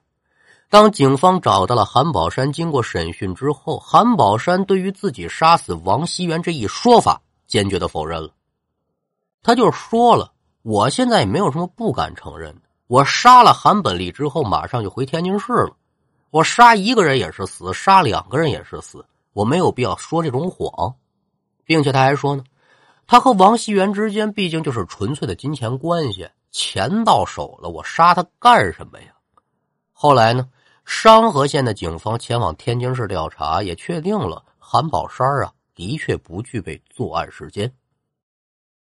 [0.70, 8.30] 当警方找到了韩宝山，经过审讯之后，韩宝山对于自己杀死王熙元这一说法坚决的否认了。
[9.42, 10.32] 他就说了
[10.64, 12.62] ：“我现在也没有什么不敢承认的。
[12.88, 15.76] 我杀了韩本利之后，马上就回天津市了。
[16.34, 20.96] 我杀一个人也是死，杀两个人也是死，我没有必要说这种谎。
[21.64, 22.44] 并且他还说呢，
[23.06, 29.14] 他和王熙元之间毕竟就是纯粹的金钱关系，钱到手了，我杀他干什么呀？
[29.92, 30.50] 后来呢？”
[30.86, 37.72] 商河县的警方前往天津市调查，也确定了韩宝山啊的确不具备作案时间。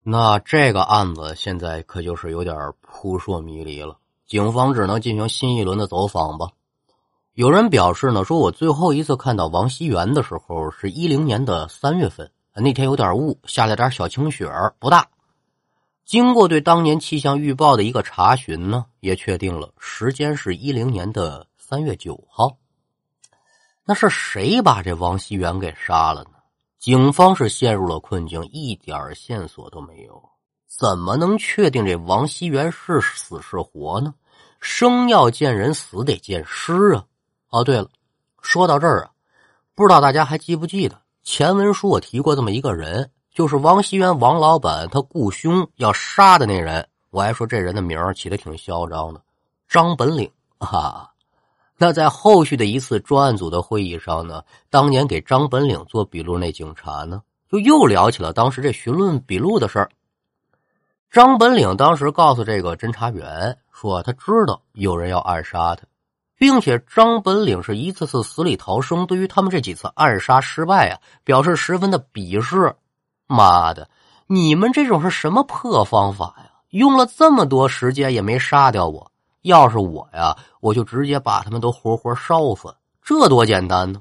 [0.03, 3.97] 那这个案子现在可就是有点扑朔迷离了，
[4.27, 6.49] 警方只能进行新一轮的走访吧。
[7.39, 15.09] 有人表示呢，说我最后一次看到王熙元的时候是一零年的三月份，那天有点雾，下了点小晴雪不大。
[16.05, 21.47] 经过对当年气象预报的一个查询呢，也确定了时间是一零年的。
[21.57, 22.57] 三月九号，
[23.85, 26.31] 那是谁把这王熙元给杀了呢？
[26.81, 30.21] 警方是陷入了困境，一点线索都没有，
[30.67, 34.13] 怎么能确定这王熙元是死是活呢？
[34.59, 37.05] 生要见人，死得见尸啊！
[37.51, 37.89] 哦，对了，
[38.43, 39.11] 说到这儿啊，
[39.75, 46.87] 不知道大家还记不记得前文书我提过这么一个人，就是王熙元王老板他雇凶要杀的那人。
[47.11, 49.23] 我还说这人的名起的挺嚣张的，
[49.67, 51.09] 张本领啊。
[51.79, 59.89] 那在后续的一次专案组的会议上呢，当年给张本领做笔录那警察呢，就又聊起了当时这询问笔录的事儿。
[61.11, 65.85] 张本领当时告诉这个侦查员说，他知道有人要暗杀他，
[66.39, 72.75] 并且张本岭是一次次死里逃生，对于他们这几次暗杀失败啊，表示十分的鄙视。
[73.27, 73.91] 妈的，
[74.27, 76.51] 你们这种是什么破方法呀？
[76.71, 79.11] 用了这么多时间也没杀掉我。
[79.43, 84.01] 要是我呀，我就直接把他们都活活烧死，这多简单呢！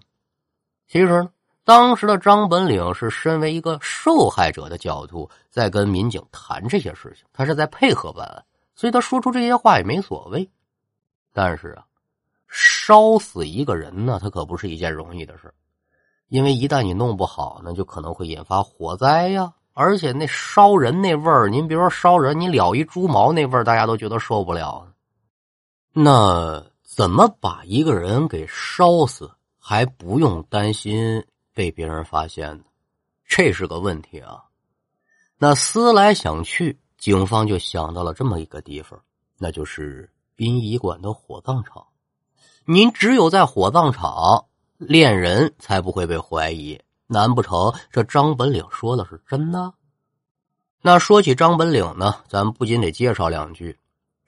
[0.88, 1.30] 其实呢，
[1.64, 8.44] 当时的张本岭是身为一个受害者的角度在跟民警谈这些事情，他是在配合办案，
[8.76, 10.50] 所以他说出这些话也没所谓。
[11.34, 11.86] 但是啊，
[12.48, 15.54] 烧死一个人呢，他可不是一件容易的事
[16.30, 19.54] 因为一旦你弄不好，那就可能会引发火灾呀。
[19.74, 24.92] 而且那烧人那味儿，您别说烧人，你燎一猪毛那味儿，大家都觉得受不了。
[25.94, 32.64] 那怎么把一个人给烧死还不用担心被别人发现呢？
[33.26, 34.44] 这是个问题啊！
[35.38, 39.00] 那思来想去，警方就想到了这么一个地方，
[39.38, 41.87] 那就是殡仪馆的火葬场。
[42.70, 44.44] 您只有在火葬场
[44.78, 46.78] 恋人才不会被怀疑，
[47.08, 49.72] 难不成这张本领说的是真的？
[50.82, 53.80] 那说起张本领呢，咱不仅得介绍两句。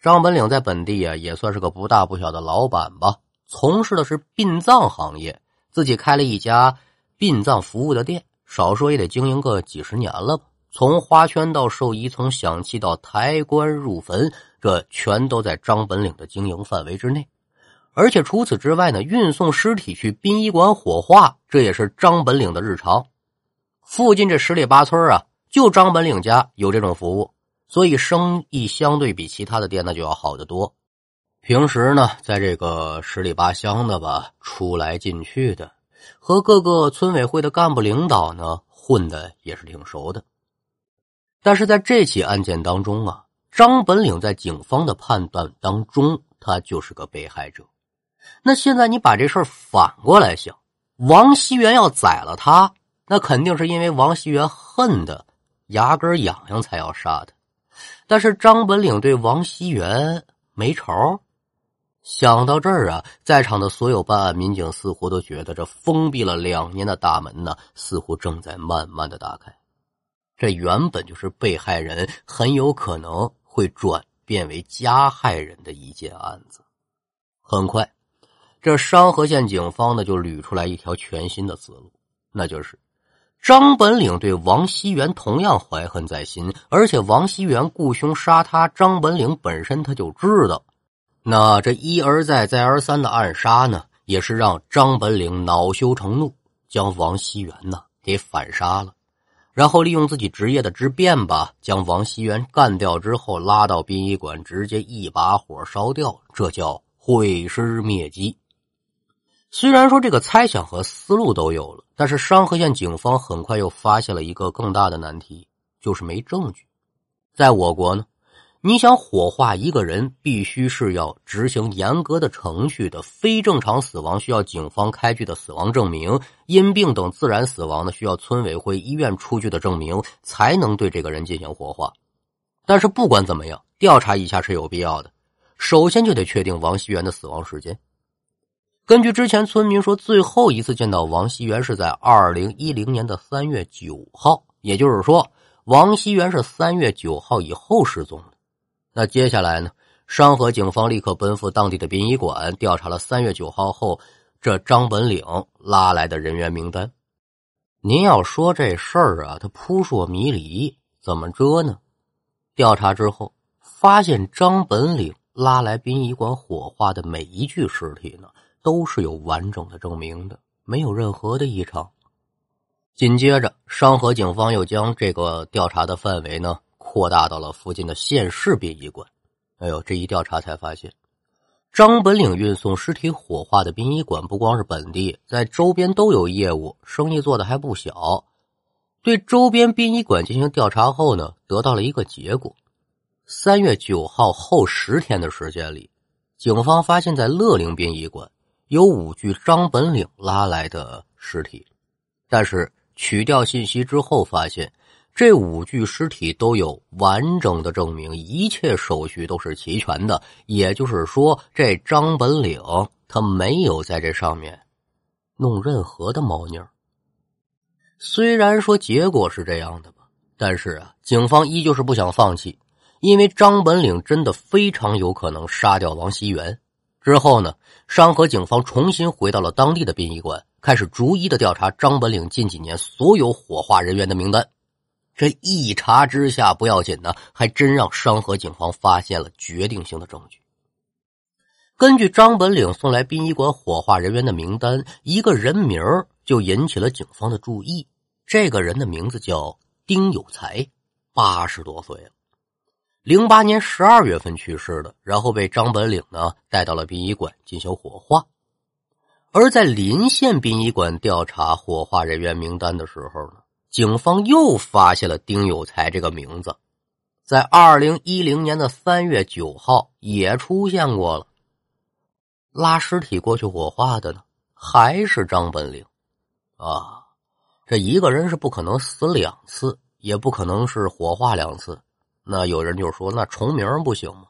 [0.02, 6.78] 张本领在本地啊，也算是个不大不小的老板吧，从事的是殡葬行业，自己开了一家
[7.17, 10.45] 殡葬服务的店，少说也得经营个几十年了吧。
[10.71, 17.28] 从花圈到寿衣，从响器到抬棺入坟，这全都在张本领的经营范围之内。
[17.93, 23.06] 而且除此之外呢，运送尸体去殡仪馆火化，这也是张本领的日常。
[23.82, 27.34] 附近这十里八村啊，就张本领家有这种服务。
[27.67, 30.73] 所以生意相对比其他的店那就要好得多。
[31.39, 35.71] 平时呢，在这个十里八乡的吧，出来进去的，
[36.19, 40.23] 和各个村委会的干部领导呢混的也是挺熟的。
[41.43, 47.63] 但是在这起案件当中啊，张本领在警方的判断当中，他就是个被害者。
[48.43, 50.58] 那现在你把这事儿反过来想，
[50.97, 52.73] 王熙元要宰了他，
[53.08, 55.25] 那肯定是因为王熙元恨的
[55.67, 57.34] 牙根痒痒才要杀他。
[58.08, 61.19] 但是张本岭对王熙元没仇，
[62.01, 69.55] 想到这儿啊，在场的所有办案民警似乎都觉得这封闭了两年的大门呢，似乎正在慢慢的打开。
[70.38, 76.62] 这原本就是被害人很有可能会转变为加害人的一件案子。
[77.41, 77.91] 很快，
[78.62, 81.91] 这商河县警方呢就捋出来一条全新的思路，
[82.32, 82.78] 那就是。
[83.41, 90.62] 张本领对王熙元同样怀恨在心，而且王熙元雇凶杀他，张本领本身他就知道。
[91.24, 96.36] 那这一而再、再而三的暗杀呢，也是让张本领恼羞成怒，
[96.67, 98.93] 将王熙元呢给反杀了，
[99.54, 108.38] 然后利用自己职业的之便吧，将王熙元干掉之后，拉到殡仪馆，直接一把火烧掉，这叫毁尸灭迹。
[109.51, 115.47] 虽然说这个猜想和思路都有了，但是商河县警方很快又发现了一个更大的难题，
[115.81, 116.65] 就是没证据。
[117.33, 118.05] 在我国呢，
[118.62, 131.91] 你想火化一个人，必须是要执行严格的程序的；非正常死亡需要警方开具的死亡证明，因病等自然死亡呢需要村委会、医院出具的证明，才能对这个人进行火化。
[132.67, 135.12] 但是不管怎么样，调查一下是有必要的。
[135.57, 137.77] 首先就得确定王熙元的死亡时间。
[138.89, 145.30] 根据之前村民说，最后一次见到王熙元是在二零一零年的三月九号，也就是说，
[145.65, 148.38] 王熙元是三月九号以后失踪的。
[148.91, 149.69] 那接下来呢？
[150.08, 153.99] 商河警方立刻奔赴当地的殡仪馆，调查了三月九号后
[154.41, 155.23] 这张本岭
[155.60, 156.91] 拉来的人员名单。
[157.82, 161.78] 您要说这事儿啊，它扑朔迷离，怎么着呢？
[162.56, 168.28] 调查之后发现，张本岭拉来殡仪馆火化的每一具尸体呢。
[168.62, 171.89] 都是有完整的证明的，没有任何的异常。
[172.95, 179.08] 紧接着，商河警方又将这个调查的范围呢扩大到了附近的县市殡仪馆。
[179.58, 180.93] 哎呦，这一调查才发现，
[181.72, 188.26] 张本岭运送尸体火化的殡仪馆不光是本地，在周边都有业务，生意做的还不小。
[189.02, 192.54] 对周边殡仪馆进行调查后呢，得到了一个结果：
[193.25, 195.90] 三月九号后十天的时间里，
[196.38, 198.29] 警方发现，在乐陵殡仪馆。
[198.70, 201.65] 有五具张本岭拉来的尸体，
[202.30, 204.72] 但是取掉信息之后发现，
[205.15, 210.22] 这五具尸体都有完整的证明，一切手续都是齐全的。
[210.46, 212.62] 也就是说，这张本岭
[213.08, 214.60] 他没有在这上面
[215.36, 216.60] 弄任何的猫腻
[217.98, 220.08] 虽然说结果是这样的吧，
[220.38, 222.60] 但是啊，警方依旧是不想放弃，
[223.00, 226.60] 因为张本岭真的非常有可能杀掉王熙元。
[227.02, 227.56] 之后呢，
[227.87, 234.50] 商河警方重新回到了当地的殡仪馆，开始逐一的调查张本岭近几年所有火化人员的名单。
[235.15, 240.39] 这一查之下，不要紧呢，还真让商河警方发现了决定性的证据。
[241.77, 245.81] 根据张本岭送来殡仪馆火化人员的名单，一个人名
[246.25, 247.87] 就引起了警方的注意。
[248.27, 250.67] 这个人的名字叫丁有才，
[251.13, 252.12] 八十多岁了。
[253.10, 258.27] 零八年十二月份去世的，然后被张本岭呢带到了殡仪馆进行火化。
[259.31, 263.41] 而在临县殡仪馆调查火化人员名单的时候呢，
[263.71, 266.55] 警方又发现了丁有才这个名字，
[267.25, 271.25] 在二零一零年的三月九号也出现过了。
[272.51, 274.21] 拉尸体过去火化的呢，
[274.53, 275.83] 还是张本岭
[276.57, 277.05] 啊？
[277.65, 281.81] 这一个人是不可能死两次，也不可能是火化两次。
[282.32, 284.25] 那有人就说，那重名不行吗？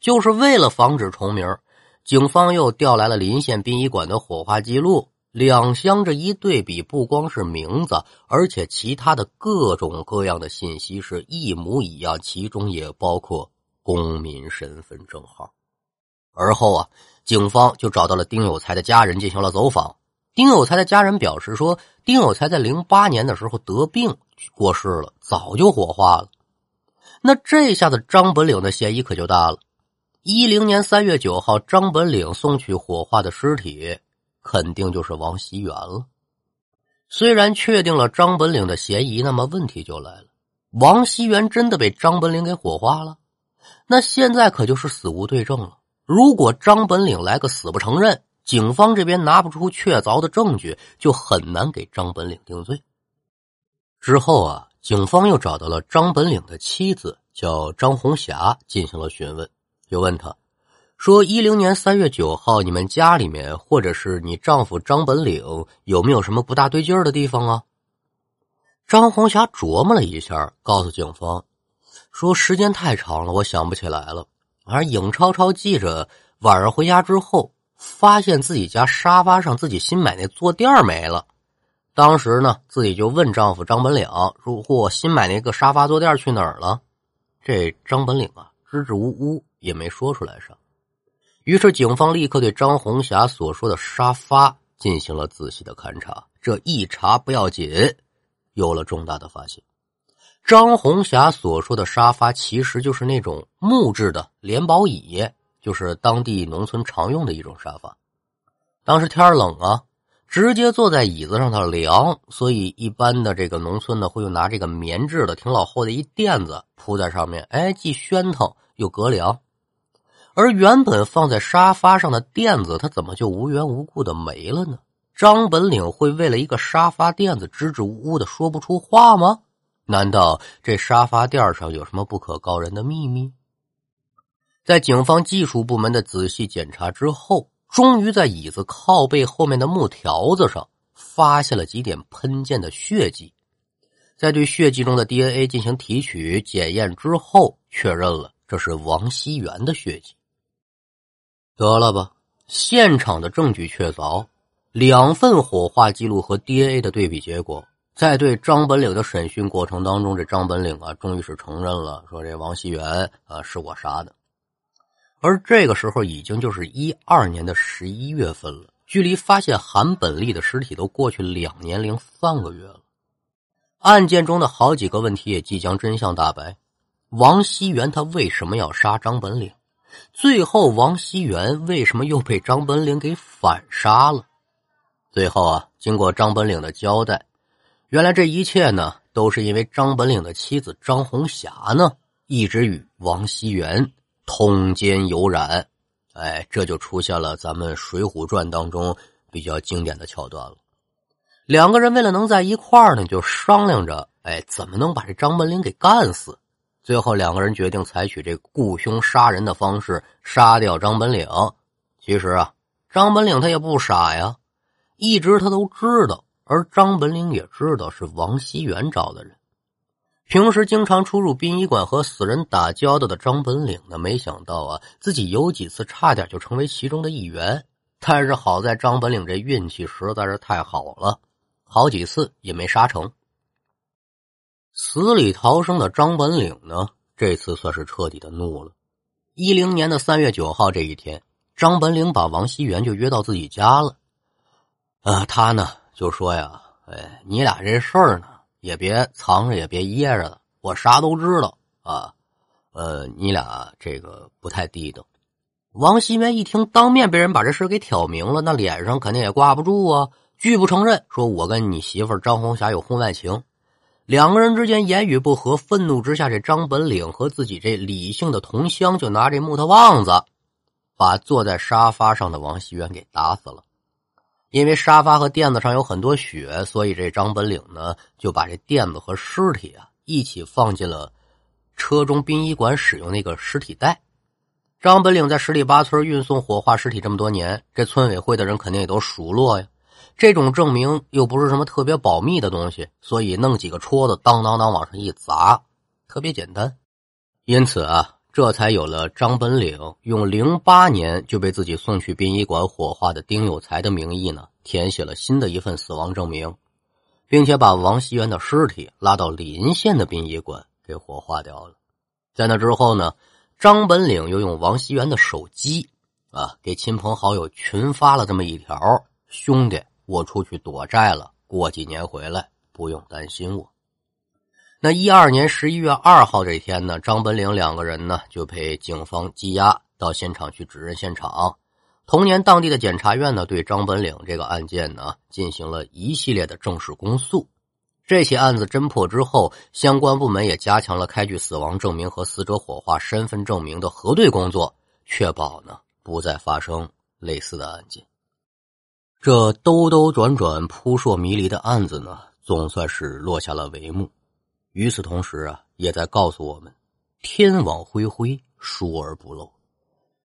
[0.00, 1.56] 就是为了防止重名，
[2.04, 13.50] 警方又调来了临县殡仪馆的火化记录，两相这一对比，不光是名字，而且其他的各种各样的信息是一模一样，其中也包括
[13.82, 15.52] 公民身份证号。
[16.34, 16.88] 而后啊，
[17.24, 19.96] 警方就找到了丁有才的家人进行了走访。
[20.34, 24.16] 丁有才的家人表示说，丁有才在零八年的时候得病
[24.54, 26.28] 过世了，早就火化了。
[27.24, 29.58] 那这下子张本岭的嫌疑可就大了。
[30.24, 33.98] 一零年三月九号，张本岭送去火化的尸体，
[34.42, 36.06] 肯定就是王熙元了。
[37.08, 40.24] 虽然确定了张本岭的嫌疑，那么问题就来了：
[40.70, 43.18] 王熙元真的被张本岭给火化了？
[43.86, 45.78] 那现在可就是死无对证了。
[46.04, 52.82] 如果张本岭来个死不承认，警方这边拿不出确凿的证据，就很难给张本岭定罪。
[54.00, 54.68] 之后啊。
[54.82, 59.48] 警方又找到了张本岭的妻子，叫张红霞，进行了询问。
[59.88, 60.34] 就问他，
[60.96, 67.62] 说：“一零年三月九号，你们家里面，或者是你丈夫张本岭，有没有什么不大对劲儿的地方啊？”
[68.88, 71.44] 张红霞琢磨了一下，告诉警方，
[72.10, 74.26] 说：“时间太长了，我想不起来了。
[74.64, 76.08] 而影超超记着，
[76.40, 81.26] 晚上回家之后，发现自己家沙发上自己新买那坐垫没了。”
[81.94, 84.08] 当时呢，自己就问丈夫张本岭
[84.42, 86.80] ：“如果新买那个沙发坐垫去哪儿了？”
[87.44, 90.56] 这张本岭啊，支支吾吾也没说出来啥。
[91.44, 96.24] 于是警方立刻对张红霞所说的沙发进行了仔细的勘查。
[96.40, 97.94] 这一查不要紧，
[98.54, 99.62] 有了重大的发现。
[100.44, 105.28] 张红霞所说的沙发其实就是那种木质的连宝椅，
[105.60, 107.98] 就是当地农村常用的一种沙发。
[108.82, 109.82] 当时天冷啊。
[110.32, 119.40] 直接坐在椅子上，它凉，所以一般的这个农村呢，会用拿这个棉质的、挺老厚的一垫子铺在上面，哎，既喧腾又隔凉。
[120.32, 124.78] 而原本放在沙发上的垫子，它怎么就无缘无故的没了呢？
[125.14, 129.40] 张本领会为了一个沙发垫子支支吾吾的说不出话吗？
[129.84, 133.30] 难道这沙发垫上有什么不可告人的秘密？
[134.64, 137.51] 在警方技术部门的仔细检查之后。
[137.72, 143.32] 终于在椅子靠背后面的木条子上发现了几点喷溅的血迹，
[144.14, 150.12] 在对血迹中的 DNA 进行提取检验之后，确认了这是王熙元的血迹。
[151.56, 152.12] 得了吧，
[152.46, 154.26] 现场的证据确凿，
[154.70, 164.14] 两份火化记录和 DNA 的对比结果，在对张本岭的审讯过程当中，这张本岭啊，终于是承认了，说这王熙元啊是我杀的。
[165.24, 172.80] 而这个时候已经就是一二年的十一月份了，距离发现韩本利的尸体都过去两年零三个月了。
[173.78, 176.56] 案件中的好几个问题也即将真相大白：
[177.10, 179.52] 王熙元他为什么要杀张本岭？
[180.12, 184.26] 最后王熙元为什么又被张本岭给反杀了？
[185.12, 187.26] 最后啊，经过张本岭的交代，
[187.90, 191.92] 原来这一切呢，都是因为张本岭的妻子张红霞呢，
[192.26, 193.92] 一直与王熙元。
[194.34, 195.66] 通奸有染，
[196.14, 198.96] 哎，这就出现了咱们《水浒传》当中
[199.30, 200.56] 比较经典的桥段了。
[201.44, 206.38] 两个人为了能在一块儿呢，就商量着，哎，怎么能把这张本领给干死？
[206.82, 211.28] 最后两个人决定采取这雇凶杀人的方式杀掉张本领。
[212.00, 212.54] 其实啊，
[212.90, 214.36] 张本领他也不傻呀，
[214.96, 219.36] 一直他都知道，而张本领也知道是王熙元找的人。
[220.32, 227.66] 平时经常出入殡仪馆和死人打交道的张本领呢，没想到啊，自己有几次差点就成为其中的一员。
[227.98, 231.20] 但是好在张本领这运气实在是太好了，
[231.64, 233.12] 好几次也没杀成。
[234.72, 238.72] 死里逃生的张本领呢，这次算是彻底的怒了。
[239.34, 241.22] 一零年的三月九号这一天，
[241.54, 243.98] 张本领把王熙元就约到自己家了。
[245.02, 248.28] 啊，他呢就说呀：“哎，你俩这事儿呢，
[248.62, 252.14] 也别藏着，也别掖着了，我啥都知道啊。
[252.72, 255.04] 呃，你俩这个不太地道。”
[255.72, 260.08] 王熙元一听，当面被人把这事给挑明了，那脸上肯定也挂不住啊，
[260.38, 263.42] 拒不承认，说我跟你媳妇张红霞有婚外情。
[264.04, 270.24] 两个人之间言语不和，愤怒之下，这张本领和自己这理性的同乡就拿这木头棒子，
[270.96, 273.64] 把坐在沙发上的王熙元给打死了。
[274.52, 281.10] 因为沙发和垫子上有很多血，所以这张本领呢就把这垫子和尸体啊一起放进了
[281.74, 284.02] 车中殡仪馆使用那个尸体袋。
[284.78, 289.66] 张本领在十里八村运送火化尸体这么多年，这村委会的人肯定也都熟络呀。
[290.18, 295.62] 这种证明又不是什么特别保密的东西，所以弄几个戳子，当当当往上一砸，
[296.06, 296.76] 特别简单。
[297.46, 306.54] 因此啊，这才有了张本岭用零八年就被自己送去殡仪馆火化的丁有才的名义呢，填写了新的一份死亡证明，
[307.28, 311.74] 并且把王熙元的尸体拉到临县的殡仪馆给火化掉了。
[312.34, 313.12] 在那之后呢，
[313.58, 315.90] 张本岭又用王熙元的手机
[316.30, 323.71] 啊，给亲朋好友群发了这么一条：“兄弟。”我出去躲债了，过几年回来不用担心我。
[324.84, 331.56] 那一二年十一月二号这天呢，张本岭两个人呢就被警方羁押到现场去指认现场。
[332.04, 337.48] 同年，当地的检察院呢对张本岭这个案件呢进行了一系列的正式公诉。
[338.04, 344.74] 这起案子侦破之后，相关部门也加强了开具死亡证明和死者火化身份证明的核对工作，
[345.06, 346.88] 确保呢不再发生
[347.20, 348.04] 类似的案件。
[349.20, 354.10] 这兜兜转转、扑朔迷离的案子呢，总算是落下了帷幕。
[354.72, 356.74] 与此同时啊，也在告诉我们：
[357.20, 359.50] 天网恢恢，疏而不漏。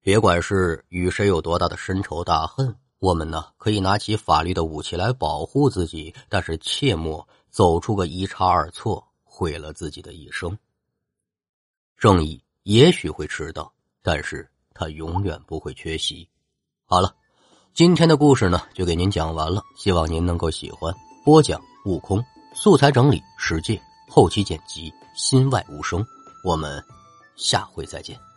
[0.01, 10.57] 别管是与谁有多大的深仇大恨，我们呢可以拿起法律的武器来保护自己，但是切莫走出个一差二错，毁了自己的一生。
[11.97, 13.73] 正义也许会迟到，
[14.03, 16.29] 但是它永远不会缺席。
[16.85, 17.15] 好了。
[17.75, 20.93] 今天的故事呢，就给您讲完了，希望您能够喜欢。
[21.25, 22.21] 播讲：悟空，
[22.53, 26.05] 素材整理：世界，后期剪辑：心外无声。
[26.43, 26.83] 我们
[27.37, 28.28] 下回再见。